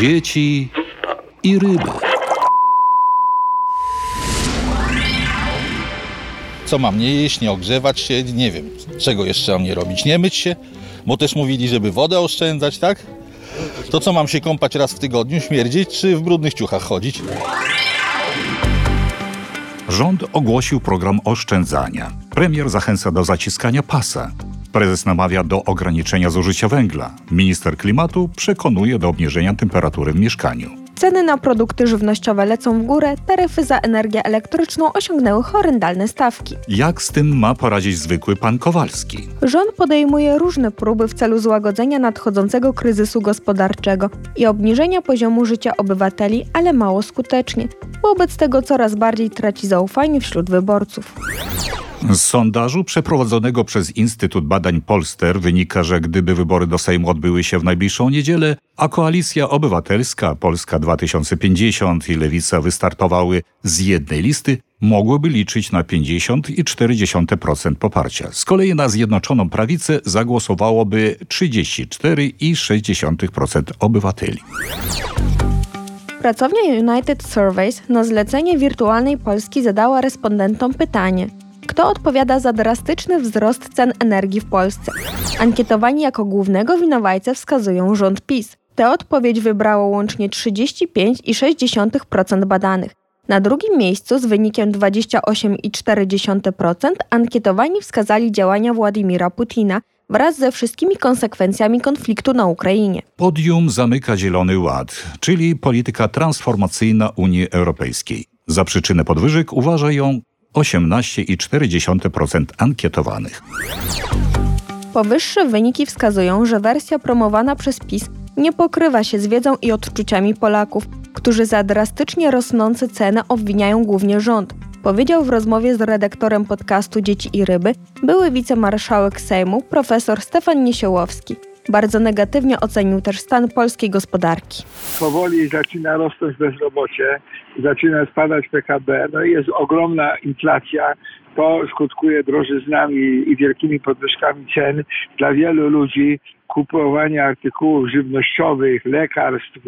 [0.00, 0.68] dzieci
[1.42, 1.90] i ryby.
[6.66, 10.18] Co mam nie jeść, nie ogrzewać się, nie wiem, czego jeszcze mam nie robić, nie
[10.18, 10.56] myć się,
[11.06, 13.06] bo też mówili, żeby wodę oszczędzać, tak?
[13.90, 17.22] To co mam się kąpać raz w tygodniu, śmierdzić, czy w brudnych ciuchach chodzić?
[19.88, 22.12] Rząd ogłosił program oszczędzania.
[22.30, 24.30] Premier zachęca do zaciskania pasa.
[24.72, 27.10] Prezes namawia do ograniczenia zużycia węgla.
[27.30, 30.70] Minister klimatu przekonuje do obniżenia temperatury w mieszkaniu.
[30.94, 36.56] Ceny na produkty żywnościowe lecą w górę, taryfy za energię elektryczną osiągnęły horrendalne stawki.
[36.68, 39.28] Jak z tym ma poradzić zwykły pan Kowalski?
[39.42, 46.44] Rząd podejmuje różne próby w celu złagodzenia nadchodzącego kryzysu gospodarczego i obniżenia poziomu życia obywateli,
[46.52, 47.68] ale mało skutecznie.
[48.02, 51.14] Wobec tego coraz bardziej traci zaufanie wśród wyborców.
[52.10, 57.58] Z sondażu przeprowadzonego przez Instytut Badań Polster wynika, że gdyby wybory do Sejmu odbyły się
[57.58, 65.28] w najbliższą niedzielę, a Koalicja Obywatelska, Polska 2050 i Lewica wystartowały z jednej listy, mogłyby
[65.28, 68.28] liczyć na 50,4% poparcia.
[68.32, 74.38] Z kolei na Zjednoczoną Prawicę zagłosowałoby 34,6% obywateli.
[76.20, 81.28] Pracownia United Surveys na zlecenie wirtualnej Polski zadała respondentom pytanie–
[81.78, 84.92] kto odpowiada za drastyczny wzrost cen energii w Polsce?
[85.40, 88.56] Ankietowani jako głównego winowajcę wskazują rząd PiS.
[88.74, 92.92] Tę odpowiedź wybrało łącznie 35,6% badanych.
[93.28, 101.80] Na drugim miejscu z wynikiem 28,4% ankietowani wskazali działania Władimira Putina wraz ze wszystkimi konsekwencjami
[101.80, 103.02] konfliktu na Ukrainie.
[103.16, 108.24] Podium zamyka Zielony Ład, czyli polityka transformacyjna Unii Europejskiej.
[108.46, 110.20] Za przyczynę podwyżek uważa ją
[110.54, 113.42] 18,4% ankietowanych.
[114.92, 120.34] Powyższe wyniki wskazują, że wersja promowana przez PiS nie pokrywa się z wiedzą i odczuciami
[120.34, 127.00] Polaków, którzy za drastycznie rosnące ceny obwiniają głównie rząd, powiedział w rozmowie z redaktorem podcastu
[127.00, 131.36] Dzieci i Ryby były wicemarszałek Sejmu profesor Stefan Niesiołowski.
[131.68, 134.62] Bardzo negatywnie ocenił też stan polskiej gospodarki.
[135.00, 137.20] Powoli zaczyna rosnąć bezrobocie,
[137.62, 140.92] zaczyna spadać PKB, no i jest ogromna inflacja.
[141.36, 142.96] To skutkuje drożyznami
[143.30, 144.84] i wielkimi podwyżkami cen
[145.18, 146.20] dla wielu ludzi.
[146.46, 149.58] Kupowanie artykułów żywnościowych, lekarstw,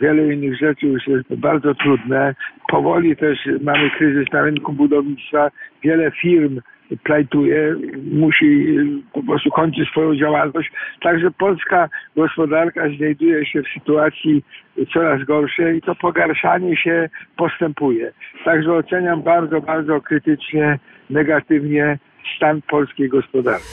[0.00, 2.34] wiele innych rzeczy już jest bardzo trudne.
[2.68, 5.50] Powoli też mamy kryzys na rynku budownictwa.
[5.82, 6.60] Wiele firm
[7.04, 7.74] plajtuje,
[8.12, 8.76] musi
[9.12, 10.70] po prostu kończyć swoją działalność.
[11.00, 14.44] Także polska gospodarka znajduje się w sytuacji
[14.92, 18.12] coraz gorszej i to pogarszanie się postępuje.
[18.44, 20.78] Także oceniam bardzo, bardzo krytycznie,
[21.10, 21.98] negatywnie
[22.36, 23.66] stan polskiej gospodarki.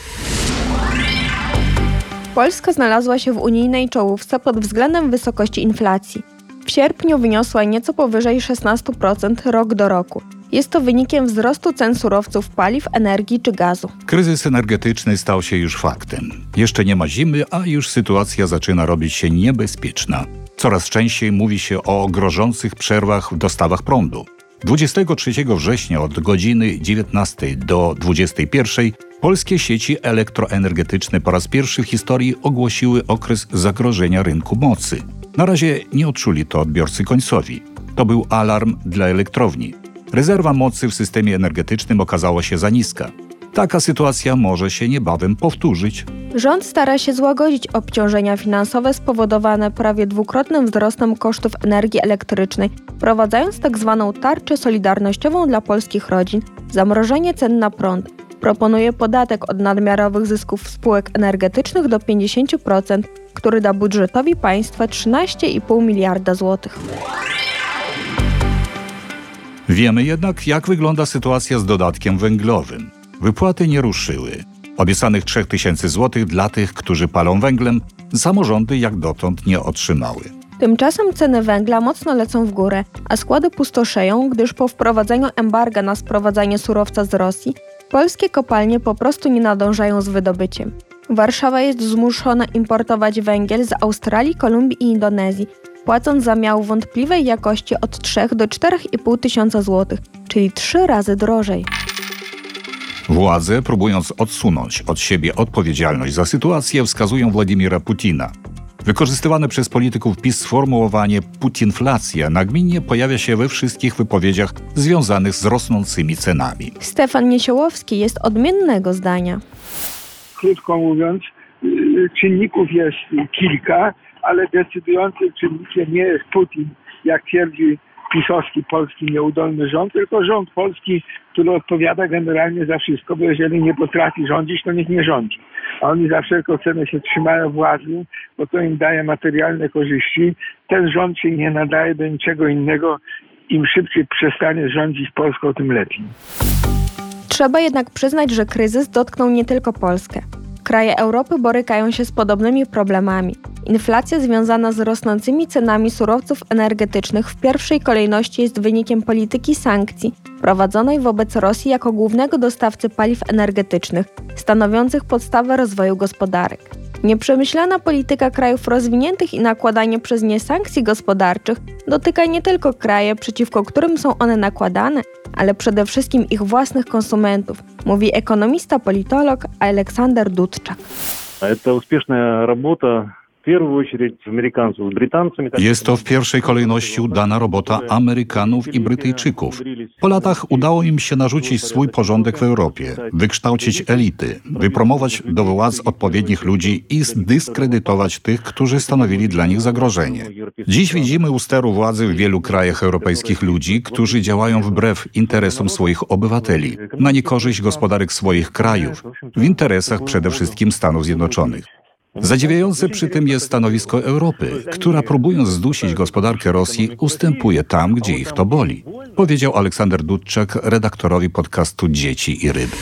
[2.35, 6.21] Polska znalazła się w unijnej czołówce pod względem wysokości inflacji.
[6.65, 10.21] W sierpniu wyniosła nieco powyżej 16% rok do roku.
[10.51, 13.89] Jest to wynikiem wzrostu cen surowców paliw, energii czy gazu.
[14.05, 16.31] Kryzys energetyczny stał się już faktem.
[16.57, 20.25] Jeszcze nie ma zimy, a już sytuacja zaczyna robić się niebezpieczna.
[20.57, 24.25] Coraz częściej mówi się o grożących przerwach w dostawach prądu.
[24.63, 32.35] 23 września od godziny 19 do 21 polskie sieci elektroenergetyczne po raz pierwszy w historii
[32.41, 35.01] ogłosiły okres zagrożenia rynku mocy.
[35.37, 37.63] Na razie nie odczuli to odbiorcy końcowi.
[37.95, 39.73] To był alarm dla elektrowni.
[40.13, 43.11] Rezerwa mocy w systemie energetycznym okazała się za niska.
[43.55, 46.05] Taka sytuacja może się niebawem powtórzyć.
[46.35, 54.11] Rząd stara się złagodzić obciążenia finansowe spowodowane prawie dwukrotnym wzrostem kosztów energii elektrycznej, wprowadzając tzw.
[54.13, 58.09] Tak tarczę solidarnościową dla polskich rodzin, zamrożenie cen na prąd.
[58.39, 66.33] Proponuje podatek od nadmiarowych zysków spółek energetycznych do 50%, który da budżetowi państwa 13,5 miliarda
[66.33, 66.79] złotych.
[69.69, 72.94] Wiemy jednak, jak wygląda sytuacja z dodatkiem węglowym.
[73.21, 74.43] Wypłaty nie ruszyły.
[74.77, 77.81] Obiecanych 3000 zł dla tych, którzy palą węglem,
[78.15, 80.21] samorządy jak dotąd nie otrzymały.
[80.59, 85.95] Tymczasem ceny węgla mocno lecą w górę, a składy pustoszeją, gdyż po wprowadzeniu embarga na
[85.95, 87.53] sprowadzanie surowca z Rosji,
[87.89, 90.71] polskie kopalnie po prostu nie nadążają z wydobyciem.
[91.09, 95.47] Warszawa jest zmuszona importować węgiel z Australii, Kolumbii i Indonezji,
[95.85, 101.65] płacąc za miał wątpliwej jakości od 3 do 4,5 tysiąca złotych, czyli trzy razy drożej.
[103.09, 108.31] Władze, próbując odsunąć od siebie odpowiedzialność za sytuację, wskazują Władimira Putina.
[108.85, 116.15] Wykorzystywane przez polityków PiS sformułowanie putinflacja nagminnie pojawia się we wszystkich wypowiedziach związanych z rosnącymi
[116.15, 116.71] cenami.
[116.79, 119.39] Stefan Niesiołowski jest odmiennego zdania.
[120.35, 121.23] Krótko mówiąc,
[121.63, 122.97] y, czynników jest
[123.39, 126.69] kilka, ale decydującym czynnikiem nie jest Putin,
[127.05, 127.77] jak twierdzi
[128.15, 133.75] pisowski, polski nieudolny rząd, tylko rząd polski, który odpowiada generalnie za wszystko, bo jeżeli nie
[133.75, 135.39] potrafi rządzić, to niech nie rządzi.
[135.81, 138.05] A oni za wszelką cenę się trzymają władzy,
[138.37, 140.35] bo to im daje materialne korzyści.
[140.67, 142.97] Ten rząd się nie nadaje do niczego innego.
[143.49, 146.03] Im szybciej przestanie rządzić Polską, tym lepiej.
[147.29, 150.19] Trzeba jednak przyznać, że kryzys dotknął nie tylko Polskę.
[150.63, 153.33] Kraje Europy borykają się z podobnymi problemami.
[153.66, 161.00] Inflacja związana z rosnącymi cenami surowców energetycznych w pierwszej kolejności jest wynikiem polityki sankcji prowadzonej
[161.00, 164.06] wobec Rosji jako głównego dostawcy paliw energetycznych,
[164.36, 166.70] stanowiących podstawę rozwoju gospodarek.
[167.04, 171.58] Nieprzemyślana polityka krajów rozwiniętych i nakładanie przez nie sankcji gospodarczych
[171.88, 175.00] dotyka nie tylko kraje, przeciwko którym są one nakładane,
[175.36, 180.76] ale przede wszystkim ich własnych konsumentów, mówi ekonomista politolog Aleksander Dudczak.
[181.40, 183.12] Это успешная работа
[185.57, 189.61] jest to w pierwszej kolejności udana robota Amerykanów i Brytyjczyków.
[190.01, 195.81] Po latach udało im się narzucić swój porządek w Europie, wykształcić elity, wypromować do władz
[195.85, 200.25] odpowiednich ludzi i zdyskredytować tych, którzy stanowili dla nich zagrożenie.
[200.67, 206.11] Dziś widzimy u steru władzy w wielu krajach europejskich ludzi, którzy działają wbrew interesom swoich
[206.11, 209.03] obywateli, na niekorzyść gospodarek swoich krajów,
[209.35, 211.84] w interesach przede wszystkim Stanów Zjednoczonych.
[212.21, 218.31] Zadziwiające przy tym jest stanowisko Europy, która próbując zdusić gospodarkę Rosji, ustępuje tam, gdzie ich
[218.31, 218.83] to boli.
[219.15, 222.75] Powiedział Aleksander Dudczak redaktorowi podcastu Dzieci i Ryby.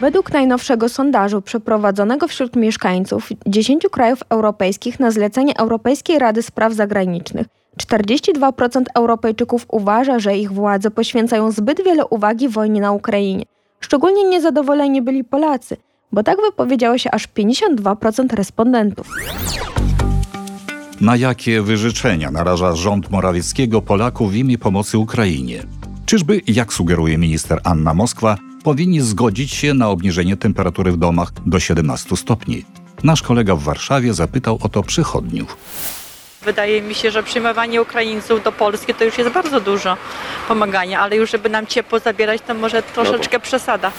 [0.00, 7.46] Według najnowszego sondażu przeprowadzonego wśród mieszkańców 10 krajów europejskich na zlecenie Europejskiej Rady Spraw Zagranicznych
[7.82, 13.44] 42% Europejczyków uważa, że ich władze poświęcają zbyt wiele uwagi wojnie na Ukrainie.
[13.80, 15.76] Szczególnie niezadowoleni byli Polacy,
[16.12, 19.08] bo tak wypowiedziało się aż 52% respondentów.
[21.00, 25.62] Na jakie wyrzeczenia naraża rząd Morawieckiego Polaków w imię pomocy Ukrainie?
[26.06, 31.60] Czyżby, jak sugeruje minister Anna Moskwa, powinni zgodzić się na obniżenie temperatury w domach do
[31.60, 32.64] 17 stopni?
[33.04, 35.56] Nasz kolega w Warszawie zapytał o to przychodniów.
[36.42, 39.96] Wydaje mi się, że przyjmowanie Ukraińców do Polski to już jest bardzo dużo
[40.48, 43.92] pomagania, ale już żeby nam ciepło zabierać, to może troszeczkę przesada.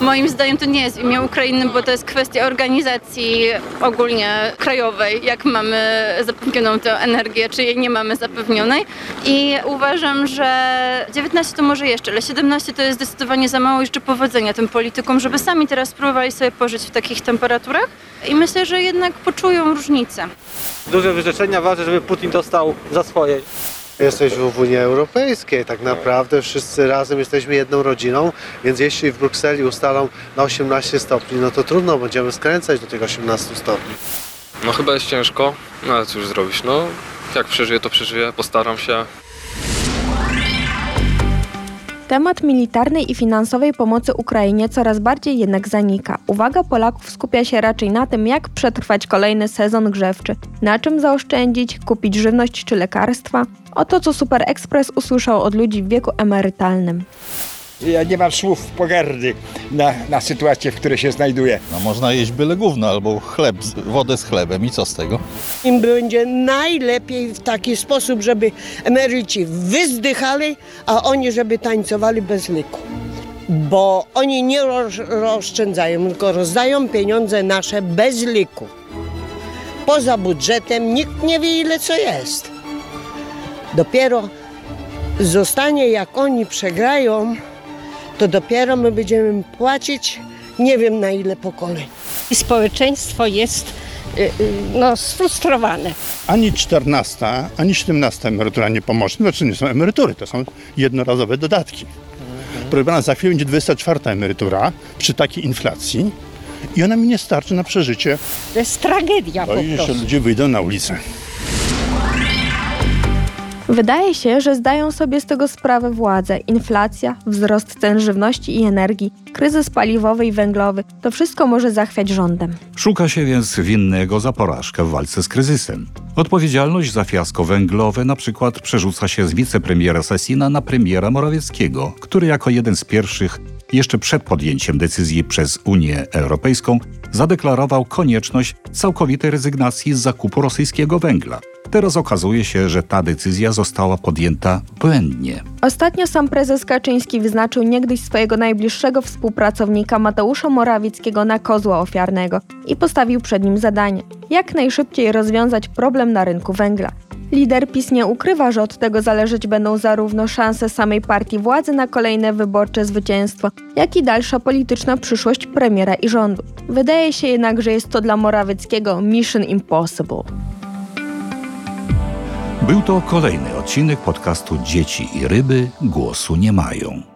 [0.00, 3.46] Moim zdaniem to nie jest imię Ukrainy, bo to jest kwestia organizacji
[3.80, 8.86] ogólnie krajowej, jak mamy zapewnioną tę energię, czy jej nie mamy zapewnionej.
[9.24, 14.00] I uważam, że 19 to może jeszcze, ale 17 to jest zdecydowanie za mało jeszcze
[14.00, 17.88] powodzenia tym politykom, żeby sami teraz spróbowali sobie pożyć w takich temperaturach.
[18.28, 20.28] I myślę, że jednak poczują różnicę.
[20.86, 23.40] duże wyrzeczenia ważne, żeby Putin dostał za swoje.
[23.98, 28.32] Jesteśmy w Unii Europejskiej, tak naprawdę wszyscy razem jesteśmy jedną rodziną,
[28.64, 33.02] więc jeśli w Brukseli ustalą na 18 stopni, no to trudno, będziemy skręcać do tych
[33.02, 33.94] 18 stopni.
[34.64, 35.54] No chyba jest ciężko,
[35.86, 36.86] no ale cóż zrobić, no
[37.34, 39.04] jak przeżyję to przeżyję, postaram się.
[42.08, 46.18] Temat militarnej i finansowej pomocy Ukrainie coraz bardziej jednak zanika.
[46.26, 51.78] Uwaga Polaków skupia się raczej na tym, jak przetrwać kolejny sezon grzewczy, na czym zaoszczędzić,
[51.78, 53.44] kupić żywność czy lekarstwa.
[53.74, 57.04] Oto co Super Express usłyszał od ludzi w wieku emerytalnym.
[57.80, 59.34] Ja nie mam słów pogardy
[59.70, 61.60] na, na sytuację, w której się znajduję.
[61.72, 65.18] No można jeść byle gówno albo chleb, z- wodę z chlebem i co z tego?
[65.64, 68.52] Im będzie najlepiej w taki sposób, żeby
[68.84, 72.78] emeryci wyzdychali, a oni żeby tańcowali bez liku.
[73.48, 74.94] Bo oni nie roz,
[75.26, 78.66] oszczędzają, tylko rozdają pieniądze nasze bez liku.
[79.86, 82.50] Poza budżetem nikt nie wie ile co jest.
[83.74, 84.28] Dopiero
[85.20, 87.36] zostanie jak oni przegrają,
[88.18, 90.20] to dopiero my będziemy płacić
[90.58, 91.86] nie wiem na ile pokoleń.
[92.34, 93.66] Społeczeństwo jest
[94.18, 94.30] y, y,
[94.74, 95.92] no, sfrustrowane.
[96.26, 99.16] Ani 14, ani 17 emerytura nie pomoże.
[99.16, 100.44] Znaczy nie są emerytury, to są
[100.76, 101.86] jednorazowe dodatki.
[102.70, 106.10] Proszę pana, za chwilę będzie 24 emerytura przy takiej inflacji
[106.76, 108.18] i ona mi nie starczy na przeżycie.
[108.52, 110.02] To jest tragedia No po i jeszcze prostu.
[110.02, 110.98] ludzie wyjdą na ulicę.
[113.68, 116.36] Wydaje się, że zdają sobie z tego sprawę władze.
[116.36, 122.54] Inflacja, wzrost cen żywności i energii, kryzys paliwowy i węglowy to wszystko może zachwiać rządem.
[122.76, 125.86] Szuka się więc winnego za porażkę w walce z kryzysem.
[126.16, 132.26] Odpowiedzialność za fiasko węglowe na przykład przerzuca się z wicepremiera Sasina na premiera Morawieckiego, który
[132.26, 133.38] jako jeden z pierwszych
[133.72, 136.78] jeszcze przed podjęciem decyzji przez Unię Europejską
[137.12, 141.40] zadeklarował konieczność całkowitej rezygnacji z zakupu rosyjskiego węgla.
[141.70, 145.42] Teraz okazuje się, że ta decyzja została podjęta błędnie.
[145.62, 152.76] Ostatnio sam prezes Kaczyński wyznaczył niegdyś swojego najbliższego współpracownika Mateusza Morawieckiego na kozła ofiarnego i
[152.76, 156.92] postawił przed nim zadanie: jak najszybciej rozwiązać problem na rynku węgla.
[157.32, 161.86] Lider PiS nie ukrywa, że od tego zależeć będą zarówno szanse samej partii władzy na
[161.86, 166.42] kolejne wyborcze zwycięstwo, jak i dalsza polityczna przyszłość premiera i rządu.
[166.68, 170.22] Wydaje się jednak, że jest to dla Morawieckiego mission impossible.
[172.66, 177.15] Był to kolejny odcinek podcastu Dzieci i ryby głosu nie mają.